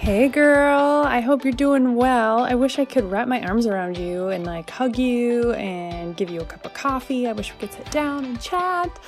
Hey 0.00 0.30
girl, 0.30 1.04
I 1.04 1.20
hope 1.20 1.44
you're 1.44 1.52
doing 1.52 1.94
well. 1.94 2.38
I 2.38 2.54
wish 2.54 2.78
I 2.78 2.86
could 2.86 3.04
wrap 3.04 3.28
my 3.28 3.42
arms 3.42 3.66
around 3.66 3.98
you 3.98 4.28
and 4.28 4.46
like 4.46 4.70
hug 4.70 4.96
you 4.96 5.52
and 5.52 6.16
give 6.16 6.30
you 6.30 6.40
a 6.40 6.44
cup 6.46 6.64
of 6.64 6.72
coffee. 6.72 7.28
I 7.28 7.32
wish 7.32 7.52
we 7.52 7.58
could 7.58 7.74
sit 7.74 7.90
down 7.90 8.24
and 8.24 8.40
chat. 8.40 8.98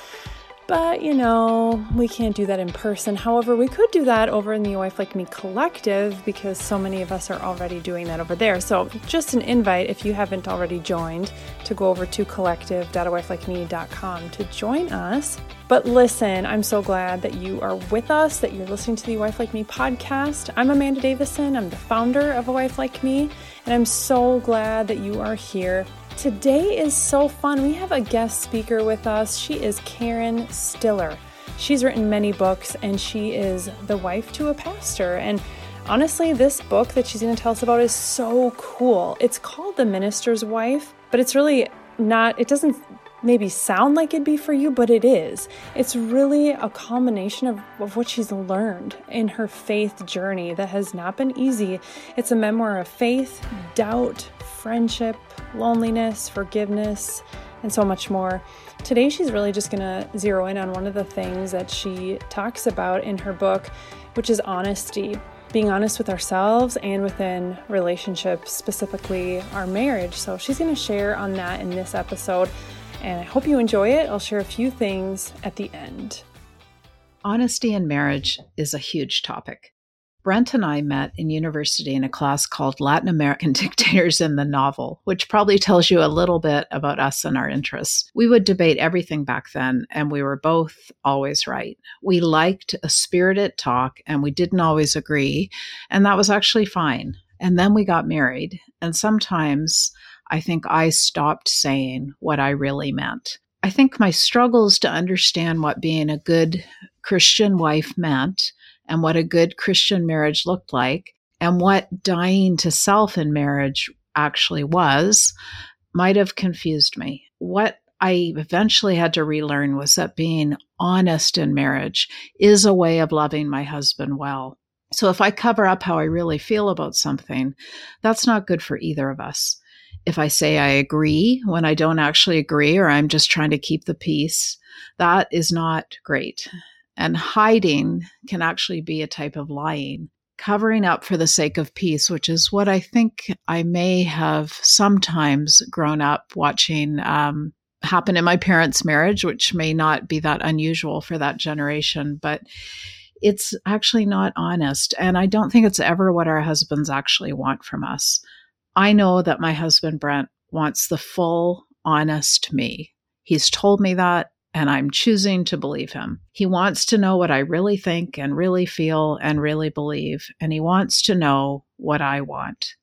But, 0.65 1.01
you 1.01 1.13
know, 1.13 1.85
we 1.93 2.07
can't 2.07 2.35
do 2.35 2.45
that 2.45 2.59
in 2.59 2.71
person. 2.71 3.15
However, 3.15 3.55
we 3.55 3.67
could 3.67 3.91
do 3.91 4.05
that 4.05 4.29
over 4.29 4.53
in 4.53 4.63
the 4.63 4.77
Wife 4.77 4.97
Like 4.97 5.13
Me 5.13 5.27
collective 5.29 6.23
because 6.25 6.57
so 6.57 6.79
many 6.79 7.01
of 7.01 7.11
us 7.11 7.29
are 7.29 7.41
already 7.41 7.81
doing 7.81 8.07
that 8.07 8.21
over 8.21 8.35
there. 8.35 8.61
So, 8.61 8.89
just 9.05 9.33
an 9.33 9.41
invite 9.41 9.89
if 9.89 10.05
you 10.05 10.13
haven't 10.13 10.47
already 10.47 10.79
joined 10.79 11.33
to 11.65 11.73
go 11.73 11.89
over 11.89 12.05
to 12.05 12.25
collective.wifelikeme.com 12.25 14.29
to 14.29 14.43
join 14.45 14.91
us. 14.91 15.37
But 15.67 15.85
listen, 15.85 16.45
I'm 16.45 16.63
so 16.63 16.81
glad 16.81 17.21
that 17.23 17.35
you 17.35 17.59
are 17.61 17.75
with 17.75 18.11
us, 18.11 18.39
that 18.39 18.53
you're 18.53 18.67
listening 18.67 18.95
to 18.97 19.05
the 19.05 19.17
Wife 19.17 19.39
Like 19.39 19.53
Me 19.53 19.63
podcast. 19.63 20.49
I'm 20.55 20.69
Amanda 20.69 21.01
Davison, 21.01 21.57
I'm 21.57 21.69
the 21.69 21.77
founder 21.77 22.31
of 22.33 22.47
A 22.47 22.51
Wife 22.51 22.77
Like 22.77 23.03
Me, 23.03 23.29
and 23.65 23.73
I'm 23.73 23.85
so 23.85 24.39
glad 24.41 24.87
that 24.87 24.99
you 24.99 25.19
are 25.19 25.35
here 25.35 25.85
Today 26.17 26.77
is 26.77 26.95
so 26.95 27.27
fun. 27.27 27.63
We 27.63 27.73
have 27.73 27.91
a 27.91 27.99
guest 27.99 28.41
speaker 28.41 28.83
with 28.83 29.07
us. 29.07 29.37
She 29.37 29.55
is 29.55 29.81
Karen 29.83 30.47
Stiller. 30.49 31.17
She's 31.57 31.83
written 31.83 32.09
many 32.09 32.31
books 32.31 32.75
and 32.81 32.99
she 32.99 33.31
is 33.31 33.69
the 33.87 33.97
wife 33.97 34.31
to 34.33 34.47
a 34.47 34.53
pastor. 34.53 35.15
And 35.15 35.41
honestly, 35.87 36.31
this 36.31 36.61
book 36.61 36.89
that 36.89 37.05
she's 37.05 37.21
going 37.21 37.35
to 37.35 37.41
tell 37.41 37.51
us 37.51 37.63
about 37.63 37.81
is 37.81 37.93
so 37.93 38.51
cool. 38.51 39.17
It's 39.19 39.37
called 39.37 39.75
The 39.75 39.85
Minister's 39.85 40.45
Wife, 40.45 40.93
but 41.11 41.19
it's 41.19 41.35
really 41.35 41.67
not, 41.97 42.39
it 42.39 42.47
doesn't 42.47 42.77
maybe 43.23 43.49
sound 43.49 43.95
like 43.95 44.13
it'd 44.13 44.25
be 44.25 44.37
for 44.37 44.53
you, 44.53 44.69
but 44.69 44.89
it 44.89 45.05
is. 45.05 45.47
It's 45.75 45.95
really 45.95 46.51
a 46.51 46.69
combination 46.69 47.47
of, 47.47 47.59
of 47.79 47.95
what 47.95 48.09
she's 48.09 48.31
learned 48.31 48.97
in 49.09 49.29
her 49.29 49.47
faith 49.47 50.05
journey 50.05 50.53
that 50.53 50.69
has 50.69 50.93
not 50.93 51.17
been 51.17 51.37
easy. 51.37 51.79
It's 52.17 52.31
a 52.31 52.35
memoir 52.35 52.79
of 52.79 52.87
faith, 52.87 53.45
doubt, 53.75 54.29
friendship, 54.57 55.15
loneliness, 55.55 56.29
forgiveness, 56.29 57.23
and 57.63 57.73
so 57.73 57.83
much 57.83 58.09
more. 58.09 58.41
Today, 58.83 59.09
she's 59.09 59.31
really 59.31 59.53
just 59.53 59.71
going 59.71 59.81
to 59.81 60.19
zero 60.19 60.47
in 60.47 60.57
on 60.57 60.73
one 60.73 60.85
of 60.85 60.93
the 60.93 61.05
things 61.05 61.51
that 61.51 61.69
she 61.69 62.19
talks 62.29 62.67
about 62.67 63.03
in 63.03 63.17
her 63.17 63.31
book, 63.33 63.67
which 64.15 64.29
is 64.29 64.39
honesty. 64.41 65.17
Being 65.53 65.69
honest 65.69 65.99
with 65.99 66.09
ourselves 66.09 66.77
and 66.77 67.03
within 67.03 67.57
relationships, 67.69 68.51
specifically 68.51 69.41
our 69.53 69.67
marriage. 69.67 70.15
So, 70.15 70.37
she's 70.37 70.57
going 70.57 70.73
to 70.73 70.79
share 70.79 71.15
on 71.15 71.33
that 71.33 71.61
in 71.61 71.69
this 71.69 71.95
episode, 71.95 72.49
and 73.03 73.19
I 73.19 73.23
hope 73.23 73.45
you 73.45 73.59
enjoy 73.59 73.89
it. 73.89 74.09
I'll 74.09 74.17
share 74.17 74.39
a 74.39 74.45
few 74.45 74.71
things 74.71 75.33
at 75.43 75.57
the 75.57 75.69
end. 75.73 76.23
Honesty 77.23 77.73
in 77.73 77.87
marriage 77.87 78.39
is 78.57 78.73
a 78.73 78.79
huge 78.79 79.21
topic. 79.21 79.73
Brent 80.23 80.53
and 80.53 80.63
I 80.63 80.81
met 80.81 81.11
in 81.17 81.29
university 81.29 81.93
in 81.93 82.05
a 82.05 82.09
class 82.09 82.45
called 82.45 82.79
Latin 82.79 83.09
American 83.09 83.51
Dictators 83.53 84.21
in 84.21 84.37
the 84.37 84.45
Novel, 84.45 85.01
which 85.03 85.27
probably 85.27 85.59
tells 85.59 85.91
you 85.91 86.01
a 86.01 86.07
little 86.07 86.39
bit 86.39 86.65
about 86.71 86.99
us 86.99 87.25
and 87.25 87.37
our 87.37 87.49
interests. 87.49 88.09
We 88.15 88.27
would 88.27 88.45
debate 88.45 88.77
everything 88.77 89.25
back 89.25 89.51
then, 89.51 89.85
and 89.91 90.09
we 90.09 90.23
were 90.23 90.39
both 90.41 90.91
always 91.03 91.45
right. 91.45 91.77
We 92.01 92.21
liked 92.21 92.73
a 92.83 92.89
spirited 92.89 93.57
talk, 93.57 93.99
and 94.07 94.23
we 94.23 94.31
didn't 94.31 94.61
always 94.61 94.95
agree, 94.95 95.49
and 95.89 96.05
that 96.05 96.17
was 96.17 96.29
actually 96.29 96.65
fine. 96.65 97.15
And 97.41 97.59
then 97.59 97.73
we 97.73 97.83
got 97.83 98.07
married, 98.07 98.61
and 98.81 98.95
sometimes 98.95 99.91
I 100.33 100.39
think 100.39 100.63
I 100.67 100.89
stopped 100.89 101.47
saying 101.47 102.13
what 102.17 102.39
I 102.39 102.49
really 102.49 102.91
meant. 102.91 103.37
I 103.61 103.69
think 103.69 103.99
my 103.99 104.09
struggles 104.09 104.79
to 104.79 104.89
understand 104.89 105.61
what 105.61 105.79
being 105.79 106.09
a 106.09 106.17
good 106.17 106.65
Christian 107.03 107.59
wife 107.59 107.95
meant 107.99 108.51
and 108.89 109.03
what 109.03 109.15
a 109.15 109.21
good 109.21 109.57
Christian 109.57 110.07
marriage 110.07 110.47
looked 110.47 110.73
like 110.73 111.13
and 111.39 111.61
what 111.61 112.01
dying 112.01 112.57
to 112.57 112.71
self 112.71 113.15
in 113.15 113.31
marriage 113.31 113.91
actually 114.15 114.63
was 114.63 115.35
might 115.93 116.15
have 116.15 116.33
confused 116.33 116.97
me. 116.97 117.25
What 117.37 117.77
I 118.01 118.33
eventually 118.35 118.95
had 118.95 119.13
to 119.13 119.23
relearn 119.23 119.77
was 119.77 119.93
that 119.95 120.15
being 120.15 120.57
honest 120.79 121.37
in 121.37 121.53
marriage 121.53 122.09
is 122.39 122.65
a 122.65 122.73
way 122.73 123.01
of 123.01 123.11
loving 123.11 123.47
my 123.47 123.61
husband 123.61 124.17
well. 124.17 124.57
So 124.93 125.11
if 125.11 125.21
I 125.21 125.29
cover 125.29 125.67
up 125.67 125.83
how 125.83 125.99
I 125.99 126.05
really 126.05 126.39
feel 126.39 126.69
about 126.69 126.95
something, 126.95 127.53
that's 128.01 128.25
not 128.25 128.47
good 128.47 128.63
for 128.63 128.79
either 128.79 129.11
of 129.11 129.19
us. 129.19 129.59
If 130.05 130.17
I 130.17 130.27
say 130.27 130.57
I 130.57 130.67
agree 130.67 131.41
when 131.45 131.65
I 131.65 131.73
don't 131.73 131.99
actually 131.99 132.37
agree 132.37 132.77
or 132.77 132.89
I'm 132.89 133.07
just 133.07 133.31
trying 133.31 133.51
to 133.51 133.57
keep 133.57 133.85
the 133.85 133.95
peace, 133.95 134.57
that 134.97 135.27
is 135.31 135.51
not 135.51 135.97
great. 136.03 136.47
And 136.97 137.17
hiding 137.17 138.03
can 138.27 138.41
actually 138.41 138.81
be 138.81 139.01
a 139.01 139.07
type 139.07 139.35
of 139.35 139.49
lying, 139.49 140.09
covering 140.37 140.85
up 140.85 141.03
for 141.03 141.17
the 141.17 141.27
sake 141.27 141.57
of 141.57 141.73
peace, 141.73 142.09
which 142.09 142.29
is 142.29 142.51
what 142.51 142.67
I 142.67 142.79
think 142.79 143.35
I 143.47 143.63
may 143.63 144.03
have 144.03 144.51
sometimes 144.51 145.61
grown 145.71 146.01
up 146.01 146.33
watching 146.35 146.99
um, 146.99 147.53
happen 147.81 148.15
in 148.15 148.23
my 148.23 148.37
parents' 148.37 148.85
marriage, 148.85 149.23
which 149.23 149.53
may 149.53 149.73
not 149.73 150.07
be 150.07 150.19
that 150.19 150.41
unusual 150.43 151.01
for 151.01 151.17
that 151.17 151.37
generation, 151.37 152.19
but 152.21 152.41
it's 153.21 153.53
actually 153.65 154.05
not 154.05 154.33
honest. 154.35 154.93
And 154.99 155.17
I 155.17 155.25
don't 155.25 155.49
think 155.49 155.65
it's 155.65 155.79
ever 155.79 156.11
what 156.11 156.27
our 156.27 156.41
husbands 156.41 156.89
actually 156.89 157.33
want 157.33 157.63
from 157.63 157.83
us. 157.83 158.19
I 158.75 158.93
know 158.93 159.21
that 159.21 159.39
my 159.39 159.53
husband, 159.53 159.99
Brent, 159.99 160.29
wants 160.51 160.87
the 160.87 160.97
full, 160.97 161.65
honest 161.85 162.51
me. 162.53 162.93
He's 163.23 163.49
told 163.49 163.79
me 163.79 163.93
that 163.93 164.31
and 164.53 164.69
I'm 164.69 164.91
choosing 164.91 165.43
to 165.45 165.57
believe 165.57 165.93
him. 165.93 166.21
He 166.31 166.45
wants 166.45 166.85
to 166.87 166.97
know 166.97 167.17
what 167.17 167.31
I 167.31 167.39
really 167.39 167.77
think 167.77 168.17
and 168.19 168.37
really 168.37 168.65
feel 168.65 169.17
and 169.21 169.41
really 169.41 169.69
believe, 169.69 170.27
and 170.39 170.53
he 170.53 170.59
wants 170.59 171.01
to 171.03 171.15
know 171.15 171.65
what 171.77 172.01
I 172.01 172.21
want. 172.21 172.75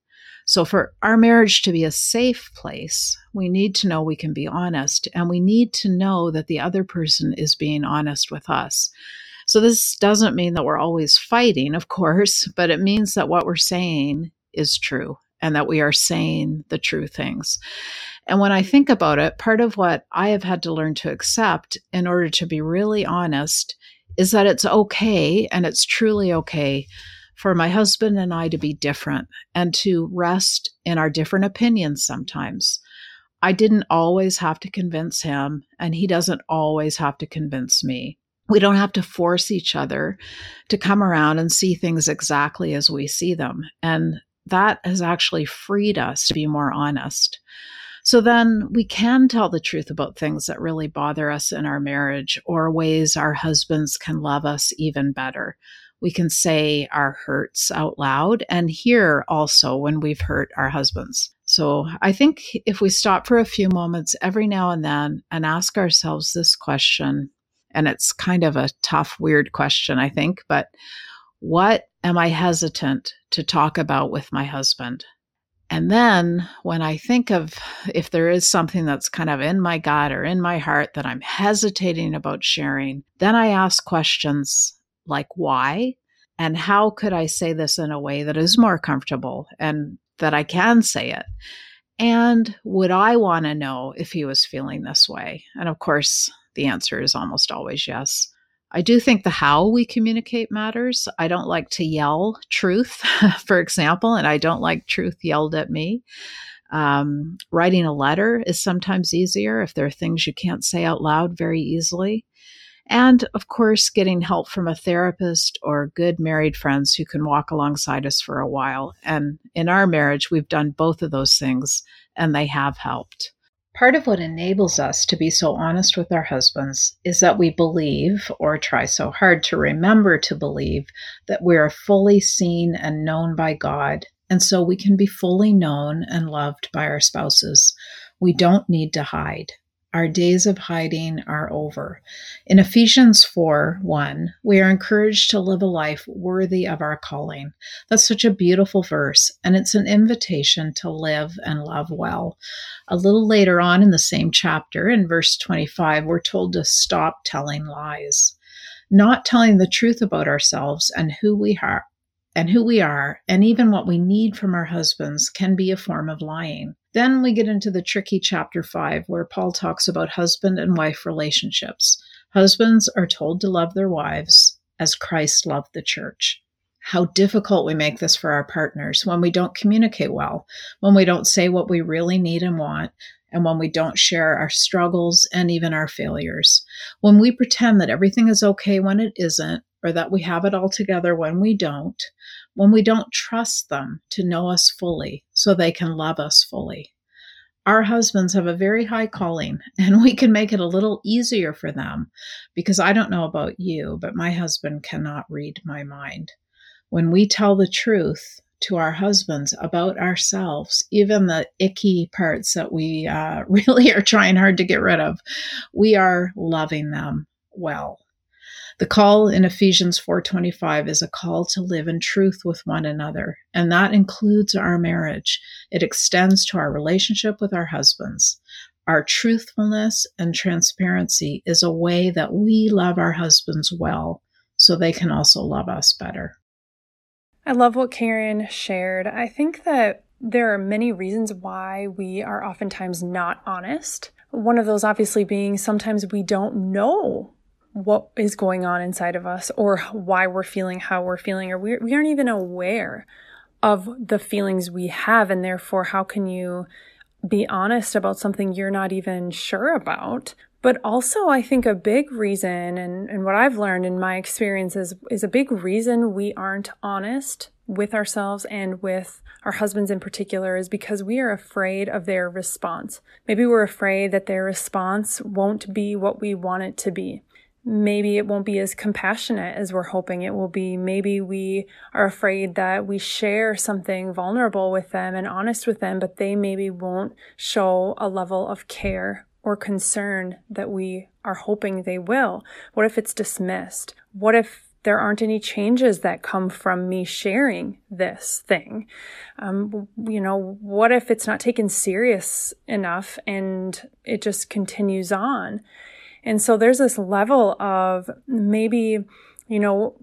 So, 0.47 0.65
for 0.65 0.93
our 1.03 1.17
marriage 1.17 1.63
to 1.63 1.73
be 1.73 1.85
a 1.85 1.93
safe 1.93 2.51
place, 2.57 3.17
we 3.33 3.49
need 3.49 3.77
to 3.77 3.89
know 3.89 4.03
we 4.03 4.17
can 4.17 4.33
be 4.33 4.49
honest, 4.49 5.07
and 5.15 5.29
we 5.29 5.39
need 5.39 5.73
to 5.75 5.89
know 5.89 6.33
that 6.33 6.49
the 6.49 6.59
other 6.59 6.83
person 6.83 7.35
is 7.35 7.55
being 7.55 7.85
honest 7.85 8.33
with 8.33 8.51
us. 8.51 8.91
So, 9.47 9.61
this 9.61 9.95
doesn't 9.97 10.35
mean 10.35 10.55
that 10.55 10.65
we're 10.65 10.79
always 10.79 11.19
fighting, 11.19 11.77
of 11.77 11.87
course, 11.87 12.49
but 12.57 12.71
it 12.71 12.81
means 12.81 13.15
that 13.15 13.29
what 13.29 13.47
we're 13.47 13.55
saying 13.55 14.33
is 14.53 14.77
true 14.77 15.19
and 15.43 15.55
that 15.57 15.67
we 15.67 15.81
are 15.81 15.93
saying 15.93 16.65
the 16.69 16.79
true 16.79 17.07
things. 17.07 17.59
And 18.27 18.41
when 18.41 18.53
I 18.53 18.63
think 18.63 18.89
about 18.89 19.19
it, 19.19 19.39
part 19.39 19.61
of 19.61 19.77
what 19.77 20.05
I 20.13 20.31
have 20.31 20.45
had 20.45 20.63
to 20.65 20.73
learn 20.73 20.95
to 20.97 21.11
accept 21.11 21.79
in 21.93 22.07
order 22.07 22.29
to 22.29 22.47
be 22.47 22.61
really 22.61 23.05
honest 23.05 23.77
is 24.17 24.33
that 24.33 24.47
it's 24.47 24.65
okay 24.65 25.47
and 25.47 25.65
it's 25.65 25.85
truly 25.85 26.33
okay 26.33 26.87
for 27.37 27.55
my 27.55 27.69
husband 27.69 28.19
and 28.19 28.35
I 28.35 28.49
to 28.49 28.59
be 28.59 28.75
different 28.75 29.29
and 29.55 29.73
to 29.75 30.11
rest 30.13 30.71
in 30.85 30.99
our 30.99 31.09
different 31.09 31.47
opinions 31.47 32.05
sometimes. 32.05 32.81
I 33.43 33.53
didn't 33.53 33.87
always 33.89 34.39
have 34.39 34.61
to 34.61 34.71
convince 34.71 35.23
him, 35.23 35.65
and 35.79 35.95
he 35.95 36.07
doesn't 36.07 36.43
always 36.49 36.99
have 36.99 37.17
to 37.19 37.27
convince 37.27 37.83
me. 37.83 38.19
We 38.51 38.59
don't 38.59 38.77
have 38.77 38.93
to 38.93 39.03
force 39.03 39.51
each 39.51 39.75
other 39.75 40.19
to 40.69 40.77
come 40.77 41.03
around 41.03 41.39
and 41.39 41.51
see 41.51 41.75
things 41.75 42.09
exactly 42.09 42.75
as 42.75 42.91
we 42.91 43.07
see 43.07 43.35
them. 43.35 43.63
And 43.83 44.21
that 44.47 44.81
has 44.85 45.03
actually 45.03 45.45
freed 45.45 45.99
us 45.99 46.27
to 46.27 46.35
be 46.35 46.47
more 46.47 46.73
honest. 46.73 47.41
So 48.03 48.21
then 48.21 48.69
we 48.71 48.85
can 48.85 49.29
tell 49.29 49.49
the 49.49 49.61
truth 49.61 49.91
about 49.91 50.19
things 50.19 50.47
that 50.47 50.61
really 50.61 50.89
bother 50.89 51.31
us 51.31 51.53
in 51.53 51.67
our 51.67 51.81
marriage 51.81 52.41
or 52.47 52.71
ways 52.71 53.17
our 53.17 53.35
husbands 53.35 53.97
can 53.97 54.21
love 54.21 54.45
us 54.45 54.73
even 54.79 55.13
better. 55.13 55.57
We 56.01 56.11
can 56.11 56.31
say 56.31 56.89
our 56.93 57.19
hurts 57.27 57.71
out 57.71 57.99
loud 57.99 58.45
and 58.49 58.71
hear 58.71 59.25
also 59.29 59.77
when 59.77 60.01
we've 60.01 60.21
hurt 60.21 60.51
our 60.57 60.71
husbands. 60.71 61.31
So 61.45 61.89
I 62.01 62.13
think 62.13 62.43
if 62.65 62.81
we 62.81 62.89
stop 62.89 63.27
for 63.27 63.39
a 63.39 63.45
few 63.45 63.69
moments 63.69 64.15
every 64.23 64.47
now 64.47 64.71
and 64.71 64.85
then 64.85 65.23
and 65.31 65.45
ask 65.45 65.77
ourselves 65.77 66.33
this 66.33 66.57
question, 66.57 67.29
and 67.73 67.87
it's 67.87 68.13
kind 68.13 68.45
of 68.45 68.57
a 68.57 68.71
tough, 68.83 69.17
weird 69.21 69.53
question, 69.53 69.99
I 69.99 70.09
think, 70.09 70.43
but 70.49 70.69
what 71.41 71.85
am 72.03 72.19
I 72.19 72.29
hesitant 72.29 73.15
to 73.31 73.43
talk 73.43 73.79
about 73.79 74.11
with 74.11 74.33
my 74.33 74.45
husband? 74.45 75.05
And 75.69 75.91
then 75.91 76.49
when 76.65 76.83
I 76.83 76.97
think 76.97 77.31
of 77.31 77.55
if 77.95 78.11
there 78.11 78.29
is 78.29 78.49
something 78.49 78.85
that's 78.85 79.09
kind 79.09 79.31
of 79.31 79.41
in 79.41 79.61
my 79.61 79.79
gut 79.79 80.11
or 80.11 80.25
in 80.25 80.41
my 80.41 80.59
heart 80.59 80.95
that 80.95 81.07
I'm 81.07 81.21
hesitating 81.21 82.15
about 82.15 82.43
sharing, 82.43 83.05
then 83.19 83.37
I 83.37 83.49
ask 83.49 83.85
questions 83.85 84.75
like 85.07 85.29
why 85.37 85.95
and 86.41 86.57
how 86.57 86.91
could 86.91 87.13
I 87.13 87.27
say 87.27 87.53
this 87.53 87.79
in 87.79 87.93
a 87.93 88.01
way 88.01 88.23
that 88.23 88.37
is 88.37 88.59
more 88.59 88.79
comfortable 88.79 89.47
and 89.59 89.99
that 90.19 90.35
I 90.35 90.43
can 90.43 90.83
say 90.83 91.13
it? 91.13 91.27
And 91.99 92.57
would 92.65 92.91
I 92.91 93.17
want 93.17 93.45
to 93.45 93.55
know 93.55 93.93
if 93.97 94.13
he 94.13 94.25
was 94.25 94.47
feeling 94.47 94.83
this 94.83 95.07
way? 95.09 95.45
And 95.55 95.69
of 95.69 95.79
course, 95.79 96.31
the 96.55 96.67
answer 96.67 97.01
is 97.01 97.15
almost 97.15 97.53
always 97.53 97.87
yes. 97.87 98.33
I 98.73 98.83
do 98.83 99.01
think 99.01 99.25
the 99.25 99.31
how 99.31 99.67
we 99.67 99.85
communicate 99.85 100.53
matters. 100.53 101.09
I 101.19 101.29
don't 101.29 101.49
like 101.49 101.71
to 101.71 101.85
yell 101.85 102.39
truth, 102.51 103.03
for 103.45 103.59
example, 103.59 104.15
and 104.15 104.27
I 104.27 104.39
don't 104.39 104.61
like 104.61 104.87
truth 104.87 105.19
yelled 105.23 105.55
at 105.55 105.71
me. 105.71 106.03
Um, 106.73 107.39
writing 107.51 107.85
a 107.85 107.93
letter 107.93 108.45
is 108.47 108.63
sometimes 108.63 109.13
easier 109.13 109.61
if 109.61 109.75
there 109.75 109.87
are 109.87 109.91
things 109.91 110.27
you 110.27 110.33
can't 110.33 110.65
say 110.65 110.85
out 110.85 111.03
loud 111.03 111.37
very 111.37 111.61
easily. 111.61 112.25
And 112.87 113.25
of 113.35 113.49
course, 113.49 113.89
getting 113.89 114.21
help 114.21 114.49
from 114.49 114.67
a 114.67 114.75
therapist 114.75 115.59
or 115.63 115.93
good 115.95 116.19
married 116.19 116.57
friends 116.57 116.95
who 116.95 117.05
can 117.05 117.25
walk 117.25 117.51
alongside 117.51 118.05
us 118.05 118.21
for 118.21 118.41
a 118.41 118.49
while. 118.49 118.95
And 119.05 119.39
in 119.55 119.69
our 119.69 119.87
marriage, 119.87 120.31
we've 120.31 120.49
done 120.49 120.71
both 120.71 121.03
of 121.03 121.11
those 121.11 121.39
things 121.39 121.83
and 122.17 122.35
they 122.35 122.47
have 122.47 122.77
helped. 122.77 123.33
Part 123.81 123.95
of 123.95 124.07
what 124.07 124.21
enables 124.21 124.79
us 124.79 125.07
to 125.07 125.17
be 125.17 125.31
so 125.31 125.55
honest 125.55 125.97
with 125.97 126.13
our 126.13 126.25
husbands 126.25 126.99
is 127.03 127.21
that 127.21 127.39
we 127.39 127.49
believe, 127.49 128.31
or 128.39 128.59
try 128.59 128.85
so 128.85 129.11
hard 129.11 129.43
to 129.45 129.57
remember 129.57 130.19
to 130.19 130.35
believe, 130.35 130.85
that 131.29 131.43
we 131.43 131.57
are 131.57 131.71
fully 131.71 132.21
seen 132.21 132.75
and 132.75 133.07
known 133.07 133.35
by 133.35 133.55
God, 133.55 134.05
and 134.29 134.43
so 134.43 134.63
we 134.63 134.77
can 134.77 134.99
be 134.99 135.07
fully 135.07 135.55
known 135.55 136.05
and 136.11 136.29
loved 136.29 136.69
by 136.75 136.85
our 136.85 137.01
spouses. 137.01 137.75
We 138.21 138.35
don't 138.35 138.69
need 138.69 138.93
to 138.93 139.03
hide. 139.03 139.53
Our 139.93 140.07
days 140.07 140.47
of 140.47 140.57
hiding 140.57 141.21
are 141.27 141.53
over. 141.53 142.01
In 142.47 142.61
Ephesians 142.61 143.25
4 143.25 143.81
1, 143.83 144.35
we 144.45 144.61
are 144.61 144.71
encouraged 144.71 145.31
to 145.31 145.41
live 145.41 145.63
a 145.63 145.67
life 145.67 146.05
worthy 146.07 146.65
of 146.69 146.81
our 146.81 146.97
calling. 146.97 147.53
That's 147.89 148.07
such 148.07 148.25
a 148.25 148.31
beautiful 148.31 148.85
verse, 148.85 149.33
and 149.43 149.57
it's 149.57 149.75
an 149.75 149.89
invitation 149.89 150.73
to 150.75 150.91
live 150.91 151.33
and 151.45 151.65
love 151.65 151.91
well. 151.91 152.39
A 152.87 152.95
little 152.95 153.27
later 153.27 153.61
on 153.61 153.83
in 153.83 153.91
the 153.91 153.99
same 153.99 154.31
chapter, 154.31 154.89
in 154.89 155.09
verse 155.09 155.37
25, 155.37 156.05
we're 156.05 156.21
told 156.21 156.53
to 156.53 156.65
stop 156.65 157.23
telling 157.25 157.67
lies. 157.67 158.37
Not 158.93 159.25
telling 159.25 159.59
the 159.59 159.67
truth 159.67 160.01
about 160.01 160.29
ourselves 160.29 160.93
and 160.97 161.11
who 161.21 161.35
we 161.35 161.59
are 161.63 161.85
and 162.35 162.49
who 162.51 162.65
we 162.65 162.81
are, 162.81 163.21
and 163.27 163.43
even 163.43 163.71
what 163.71 163.87
we 163.87 163.99
need 163.99 164.37
from 164.37 164.55
our 164.55 164.67
husbands, 164.67 165.29
can 165.29 165.57
be 165.57 165.71
a 165.71 165.77
form 165.77 166.09
of 166.09 166.23
lying. 166.23 166.75
Then 166.95 167.23
we 167.23 167.33
get 167.33 167.49
into 167.49 167.71
the 167.71 167.83
tricky 167.83 168.21
chapter 168.21 168.63
5, 168.63 169.05
where 169.07 169.25
Paul 169.25 169.53
talks 169.53 169.89
about 169.89 170.11
husband 170.11 170.59
and 170.59 170.77
wife 170.77 171.05
relationships. 171.05 172.03
Husbands 172.33 172.89
are 172.97 173.07
told 173.07 173.41
to 173.41 173.51
love 173.51 173.75
their 173.75 173.89
wives 173.89 174.59
as 174.79 174.95
Christ 174.95 175.47
loved 175.47 175.69
the 175.75 175.83
church. 175.83 176.43
How 176.81 177.07
difficult 177.07 177.67
we 177.67 177.75
make 177.75 177.99
this 177.99 178.17
for 178.17 178.33
our 178.33 178.45
partners 178.45 179.05
when 179.05 179.21
we 179.21 179.31
don't 179.31 179.55
communicate 179.55 180.13
well, 180.13 180.47
when 180.81 180.95
we 180.95 181.05
don't 181.05 181.27
say 181.27 181.49
what 181.49 181.69
we 181.69 181.81
really 181.81 182.19
need 182.19 182.43
and 182.43 182.59
want, 182.59 182.91
and 183.33 183.45
when 183.45 183.59
we 183.59 183.69
don't 183.69 183.99
share 183.99 184.37
our 184.37 184.49
struggles 184.49 185.29
and 185.33 185.51
even 185.51 185.75
our 185.75 185.89
failures. 185.89 186.65
When 187.01 187.19
we 187.19 187.31
pretend 187.31 187.81
that 187.81 187.91
everything 187.91 188.29
is 188.29 188.43
okay 188.43 188.81
when 188.81 188.99
it 188.99 189.13
isn't, 189.17 189.63
or 189.83 189.93
that 189.93 190.11
we 190.11 190.23
have 190.23 190.45
it 190.45 190.55
all 190.55 190.69
together 190.69 191.15
when 191.15 191.41
we 191.41 191.55
don't, 191.55 192.03
when 192.55 192.71
we 192.71 192.83
don't 192.83 193.13
trust 193.13 193.69
them 193.69 194.01
to 194.11 194.25
know 194.25 194.49
us 194.51 194.71
fully 194.71 195.25
so 195.33 195.55
they 195.55 195.73
can 195.73 195.97
love 195.97 196.19
us 196.19 196.45
fully. 196.45 196.93
Our 197.67 197.83
husbands 197.83 198.35
have 198.35 198.47
a 198.47 198.57
very 198.57 198.85
high 198.85 199.07
calling, 199.07 199.59
and 199.79 200.03
we 200.03 200.15
can 200.15 200.33
make 200.33 200.53
it 200.53 200.61
a 200.61 200.67
little 200.67 201.01
easier 201.05 201.53
for 201.53 201.73
them 201.73 202.11
because 202.55 202.81
I 202.81 202.93
don't 202.93 203.11
know 203.11 203.25
about 203.25 203.59
you, 203.59 203.99
but 204.01 204.15
my 204.15 204.33
husband 204.33 204.83
cannot 204.83 205.27
read 205.29 205.61
my 205.65 205.83
mind. 205.83 206.33
When 206.89 207.11
we 207.11 207.29
tell 207.29 207.57
the 207.57 207.69
truth, 207.69 208.41
to 208.61 208.77
our 208.77 208.93
husbands 208.93 209.55
about 209.61 209.99
ourselves, 209.99 210.85
even 210.91 211.27
the 211.27 211.49
icky 211.59 212.11
parts 212.13 212.55
that 212.55 212.73
we 212.73 213.07
uh, 213.07 213.45
really 213.49 213.93
are 213.93 214.03
trying 214.03 214.37
hard 214.37 214.57
to 214.59 214.65
get 214.65 214.81
rid 214.81 215.01
of, 215.01 215.19
we 215.73 215.97
are 215.97 216.33
loving 216.37 216.91
them 216.91 217.27
well. 217.53 217.99
The 218.81 218.87
call 218.87 219.29
in 219.29 219.45
Ephesians 219.45 219.99
4:25 219.99 220.89
is 220.89 221.03
a 221.03 221.09
call 221.09 221.45
to 221.45 221.61
live 221.61 221.87
in 221.87 222.01
truth 222.01 222.41
with 222.47 222.63
one 222.65 222.87
another, 222.87 223.37
and 223.53 223.71
that 223.71 223.93
includes 223.93 224.55
our 224.55 224.79
marriage. 224.79 225.39
It 225.71 225.83
extends 225.83 226.47
to 226.47 226.57
our 226.57 226.73
relationship 226.73 227.43
with 227.43 227.53
our 227.53 227.67
husbands. 227.67 228.41
Our 228.87 229.05
truthfulness 229.05 230.07
and 230.19 230.35
transparency 230.35 231.43
is 231.45 231.63
a 231.63 231.71
way 231.71 232.09
that 232.09 232.33
we 232.33 232.71
love 232.73 232.97
our 232.97 233.13
husbands 233.13 233.71
well 233.71 234.23
so 234.57 234.77
they 234.77 234.93
can 234.93 235.11
also 235.11 235.43
love 235.43 235.69
us 235.69 235.93
better. 235.93 236.37
I 237.45 237.53
love 237.53 237.77
what 237.77 237.91
Karen 237.91 238.49
shared. 238.49 239.07
I 239.07 239.29
think 239.29 239.65
that 239.65 240.05
there 240.23 240.55
are 240.55 240.59
many 240.59 240.91
reasons 240.91 241.35
why 241.35 241.87
we 241.87 242.23
are 242.23 242.43
oftentimes 242.43 243.03
not 243.03 243.43
honest. 243.45 244.11
One 244.31 244.57
of 244.57 244.65
those, 244.65 244.85
obviously, 244.85 245.25
being 245.25 245.59
sometimes 245.59 246.11
we 246.11 246.23
don't 246.23 246.73
know 246.73 247.35
what 247.73 248.09
is 248.17 248.35
going 248.35 248.65
on 248.65 248.81
inside 248.81 249.17
of 249.17 249.27
us 249.27 249.51
or 249.57 249.79
why 249.93 250.27
we're 250.27 250.43
feeling 250.43 250.81
how 250.81 251.03
we're 251.03 251.17
feeling, 251.17 251.53
or 251.53 251.59
we, 251.59 251.79
we 251.79 251.95
aren't 251.95 252.09
even 252.09 252.29
aware 252.29 253.07
of 253.63 253.89
the 253.99 254.19
feelings 254.19 254.71
we 254.71 254.89
have. 254.89 255.31
And 255.31 255.45
therefore, 255.45 255.85
how 255.85 256.03
can 256.03 256.27
you 256.27 256.67
be 257.27 257.47
honest 257.49 257.95
about 257.95 258.19
something 258.19 258.53
you're 258.53 258.71
not 258.71 258.93
even 258.93 259.31
sure 259.31 259.75
about? 259.75 260.35
But 260.63 260.79
also, 260.85 261.29
I 261.29 261.41
think 261.41 261.65
a 261.65 261.75
big 261.75 262.13
reason, 262.13 262.77
and, 262.77 263.09
and 263.09 263.25
what 263.25 263.35
I've 263.35 263.57
learned 263.57 263.87
in 263.87 263.99
my 263.99 264.17
experience 264.17 264.77
is, 264.77 264.95
is 265.11 265.25
a 265.25 265.29
big 265.29 265.51
reason 265.51 266.13
we 266.13 266.35
aren't 266.35 266.71
honest 266.83 267.49
with 267.67 267.95
ourselves 267.95 268.45
and 268.47 268.83
with 268.83 269.23
our 269.45 269.53
husbands 269.53 269.91
in 269.91 270.01
particular 270.01 270.57
is 270.57 270.69
because 270.69 271.03
we 271.03 271.19
are 271.19 271.31
afraid 271.31 271.89
of 271.89 272.05
their 272.05 272.29
response. 272.29 273.01
Maybe 273.27 273.47
we're 273.47 273.63
afraid 273.63 274.11
that 274.11 274.27
their 274.27 274.45
response 274.45 275.23
won't 275.23 275.73
be 275.73 275.97
what 275.97 276.21
we 276.21 276.35
want 276.35 276.65
it 276.65 276.77
to 276.79 276.91
be 276.91 277.23
maybe 277.65 278.17
it 278.17 278.27
won't 278.27 278.47
be 278.47 278.59
as 278.59 278.75
compassionate 278.75 279.57
as 279.57 279.73
we're 279.73 279.83
hoping 279.85 280.23
it 280.23 280.35
will 280.35 280.49
be. 280.49 280.77
Maybe 280.77 281.21
we 281.21 281.67
are 281.93 282.07
afraid 282.07 282.55
that 282.55 282.87
we 282.87 282.99
share 282.99 283.55
something 283.57 284.13
vulnerable 284.13 284.71
with 284.71 284.91
them 284.91 285.15
and 285.15 285.27
honest 285.27 285.67
with 285.67 285.81
them, 285.81 285.99
but 285.99 286.17
they 286.17 286.35
maybe 286.35 286.71
won't 286.71 287.15
show 287.37 287.95
a 287.99 288.09
level 288.09 288.49
of 288.49 288.69
care 288.69 289.27
or 289.43 289.57
concern 289.57 290.37
that 290.49 290.71
we 290.71 291.09
are 291.25 291.35
hoping 291.35 291.83
they 291.83 291.99
will. 291.99 292.45
What 292.75 292.87
if 292.87 292.99
it's 292.99 293.15
dismissed? 293.15 293.95
What 294.13 294.35
if 294.35 294.67
there 294.83 294.99
aren't 294.99 295.23
any 295.23 295.39
changes 295.39 296.01
that 296.01 296.23
come 296.23 296.49
from 296.49 296.89
me 296.89 297.05
sharing 297.05 297.79
this 297.91 298.43
thing. 298.47 298.87
Um, 299.39 299.89
you 299.97 300.21
know, 300.21 300.57
what 300.61 300.91
if 300.91 301.11
it's 301.11 301.27
not 301.27 301.39
taken 301.39 301.69
serious 301.69 302.55
enough 302.67 303.19
and 303.27 303.91
it 304.05 304.23
just 304.23 304.49
continues 304.49 305.13
on? 305.13 305.61
And 306.25 306.41
so 306.41 306.57
there's 306.57 306.79
this 306.79 306.99
level 306.99 307.61
of 307.61 308.11
maybe, 308.27 309.05
you 309.49 309.61
know, 309.61 309.95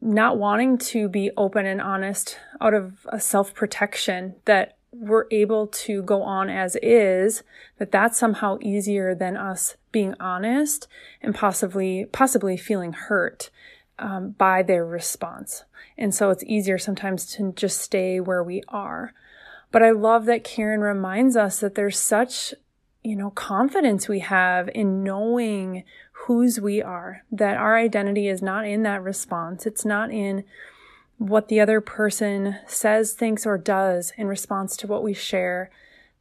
not 0.00 0.38
wanting 0.38 0.78
to 0.78 1.08
be 1.08 1.30
open 1.36 1.66
and 1.66 1.80
honest 1.80 2.38
out 2.60 2.74
of 2.74 3.06
a 3.10 3.20
self 3.20 3.54
protection 3.54 4.34
that 4.44 4.76
we're 4.90 5.26
able 5.30 5.66
to 5.66 6.02
go 6.02 6.22
on 6.22 6.48
as 6.48 6.76
is 6.82 7.42
that 7.78 7.92
that's 7.92 8.18
somehow 8.18 8.58
easier 8.60 9.14
than 9.14 9.36
us 9.36 9.76
being 9.92 10.14
honest 10.18 10.88
and 11.22 11.34
possibly 11.34 12.06
possibly 12.06 12.56
feeling 12.56 12.92
hurt 12.92 13.50
um, 13.98 14.30
by 14.30 14.62
their 14.62 14.84
response. 14.84 15.64
And 15.96 16.14
so 16.14 16.30
it's 16.30 16.44
easier 16.44 16.78
sometimes 16.78 17.26
to 17.34 17.52
just 17.52 17.80
stay 17.80 18.20
where 18.20 18.42
we 18.42 18.62
are. 18.68 19.12
But 19.70 19.82
i 19.82 19.90
love 19.90 20.24
that 20.24 20.44
karen 20.44 20.80
reminds 20.80 21.36
us 21.36 21.60
that 21.60 21.74
there's 21.74 21.98
such 21.98 22.54
you 23.02 23.16
know, 23.16 23.30
confidence 23.30 24.08
we 24.08 24.20
have 24.20 24.68
in 24.74 25.02
knowing 25.02 25.84
whose 26.12 26.60
we 26.60 26.82
are, 26.82 27.24
that 27.30 27.56
our 27.56 27.76
identity 27.76 28.28
is 28.28 28.42
not 28.42 28.66
in 28.66 28.82
that 28.82 29.02
response. 29.02 29.66
It's 29.66 29.84
not 29.84 30.10
in 30.10 30.44
what 31.16 31.48
the 31.48 31.60
other 31.60 31.80
person 31.80 32.56
says, 32.66 33.12
thinks, 33.12 33.46
or 33.46 33.58
does 33.58 34.12
in 34.16 34.26
response 34.26 34.76
to 34.78 34.86
what 34.86 35.02
we 35.02 35.14
share. 35.14 35.70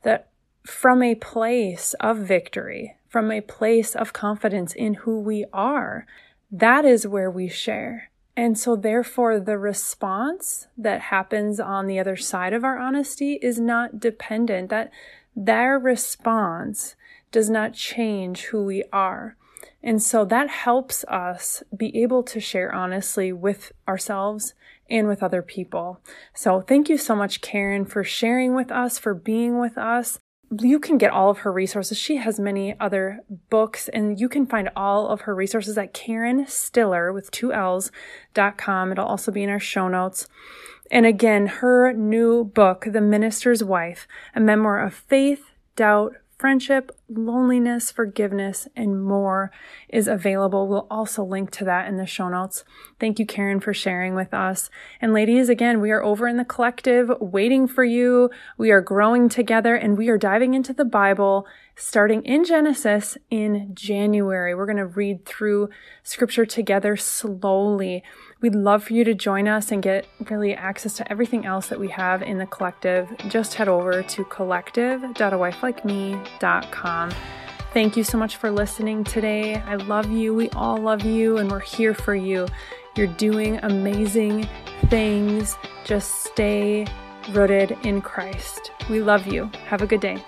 That 0.04 0.30
from 0.64 1.02
a 1.02 1.16
place 1.16 1.94
of 2.00 2.18
victory, 2.18 2.96
from 3.08 3.32
a 3.32 3.42
place 3.42 3.96
of 3.96 4.14
confidence 4.14 4.74
in 4.74 4.96
who 4.96 5.20
we 5.20 5.46
are, 5.54 6.06
that 6.52 6.86
is 6.86 7.08
where 7.08 7.32
we 7.32 7.48
share. 7.48 8.12
And 8.36 8.58
so, 8.58 8.76
therefore, 8.76 9.40
the 9.40 9.58
response 9.58 10.68
that 10.78 11.02
happens 11.02 11.60
on 11.60 11.88
the 11.88 11.98
other 11.98 12.16
side 12.16 12.54
of 12.54 12.64
our 12.64 12.78
honesty 12.78 13.40
is 13.42 13.60
not 13.60 14.00
dependent. 14.00 14.70
That 14.70 14.92
their 15.38 15.78
response 15.78 16.96
does 17.32 17.48
not 17.48 17.74
change 17.74 18.46
who 18.46 18.64
we 18.64 18.84
are. 18.92 19.36
And 19.84 20.02
so 20.02 20.26
that 20.26 20.50
helps 20.50 21.04
us 21.06 21.62
be 21.76 21.96
able 22.02 22.24
to 22.24 22.40
share 22.40 22.74
honestly 22.74 23.32
with 23.32 23.72
ourselves 23.88 24.56
and 24.90 25.08
with 25.08 25.22
other 25.22 25.44
people. 25.44 26.02
So 26.34 26.62
thank 26.62 26.90
you 26.90 26.98
so 26.98 27.16
much, 27.16 27.42
Karen, 27.42 27.86
for 27.86 28.04
sharing 28.04 28.56
with 28.56 28.72
us, 28.72 28.98
for 28.98 29.14
being 29.14 29.60
with 29.60 29.78
us. 29.78 30.20
You 30.50 30.80
can 30.80 30.98
get 30.98 31.12
all 31.12 31.30
of 31.30 31.40
her 31.40 31.52
resources. 31.52 31.98
She 31.98 32.18
has 32.18 32.40
many 32.40 32.80
other 32.80 33.20
books, 33.50 33.90
and 33.90 34.20
you 34.20 34.30
can 34.30 34.46
find 34.46 34.70
all 34.76 35.10
of 35.10 35.22
her 35.22 35.36
resources 35.36 35.78
at 35.78 35.94
Karen 35.94 36.48
Stiller 36.48 37.12
with 37.12 37.32
two 37.32 37.52
L's 37.52 37.92
dot 38.34 38.58
com. 38.58 38.92
It'll 38.92 39.06
also 39.06 39.32
be 39.32 39.44
in 39.44 39.50
our 39.50 39.60
show 39.60 39.88
notes. 39.90 40.28
And 40.90 41.06
again, 41.06 41.48
her 41.48 41.92
new 41.92 42.46
book, 42.46 42.88
The 42.90 43.02
Minister's 43.02 43.62
Wife, 43.62 44.08
a 44.34 44.40
memoir 44.40 44.80
of 44.80 44.94
faith, 44.94 45.52
doubt, 45.76 46.16
friendship, 46.38 46.98
loneliness, 47.10 47.92
forgiveness, 47.92 48.68
and 48.76 49.04
more 49.04 49.52
is 49.90 50.08
available. 50.08 50.68
We'll 50.68 50.88
also 50.92 51.24
link 51.24 51.52
to 51.52 51.66
that 51.66 51.88
in 51.88 51.98
the 51.98 52.06
show 52.06 52.30
notes. 52.30 52.64
Thank 53.00 53.20
you, 53.20 53.26
Karen, 53.26 53.60
for 53.60 53.74
sharing 53.74 54.16
with 54.16 54.34
us. 54.34 54.70
And 55.02 55.14
ladies, 55.14 55.50
again, 55.50 55.80
we 55.80 55.92
are 55.92 56.04
over 56.04 56.28
in 56.28 56.38
the 56.38 56.46
collective 56.46 57.12
waiting 57.20 57.68
for 57.68 57.84
you. 57.84 58.30
We 58.58 58.72
are 58.72 58.82
growing 58.82 59.30
together 59.30 59.76
and 59.76 59.98
we 59.98 60.10
are 60.10 60.18
diving 60.18 60.54
into 60.54 60.74
the 60.74 60.86
Bible 60.86 61.48
starting 61.78 62.22
in 62.24 62.44
Genesis 62.44 63.18
in 63.30 63.74
January. 63.76 64.56
We're 64.56 64.66
going 64.66 64.78
to 64.78 64.88
read 64.88 65.26
through 65.26 65.70
scripture 66.02 66.46
together 66.46 66.98
slowly. 66.98 68.04
We'd 68.42 68.56
love 68.56 68.84
for 68.84 68.94
you 68.94 69.04
to 69.04 69.14
join 69.14 69.48
us 69.48 69.72
and 69.72 69.84
get 69.84 70.08
really 70.30 70.56
access 70.56 70.98
to 70.98 71.10
everything 71.12 71.46
else 71.46 71.68
that 71.68 71.80
we 71.80 71.90
have 71.90 72.24
in 72.24 72.40
the 72.40 72.48
collective. 72.48 73.08
Just 73.30 73.54
head 73.54 73.68
over 73.68 74.02
to 74.02 74.26
collective.awifelikeme.com. 74.26 76.97
Thank 77.74 77.96
you 77.96 78.04
so 78.04 78.18
much 78.18 78.38
for 78.38 78.50
listening 78.50 79.04
today. 79.04 79.56
I 79.56 79.76
love 79.76 80.10
you. 80.10 80.34
We 80.34 80.50
all 80.52 80.78
love 80.78 81.04
you, 81.04 81.38
and 81.38 81.52
we're 81.52 81.60
here 81.60 81.94
for 81.94 82.16
you. 82.16 82.48
You're 82.96 83.08
doing 83.08 83.60
amazing 83.62 84.48
things. 84.88 85.56
Just 85.86 86.24
stay 86.24 86.88
rooted 87.32 87.78
in 87.84 88.02
Christ. 88.02 88.72
We 88.90 89.02
love 89.02 89.28
you. 89.28 89.52
Have 89.68 89.82
a 89.82 89.88
good 89.88 90.02
day. 90.02 90.24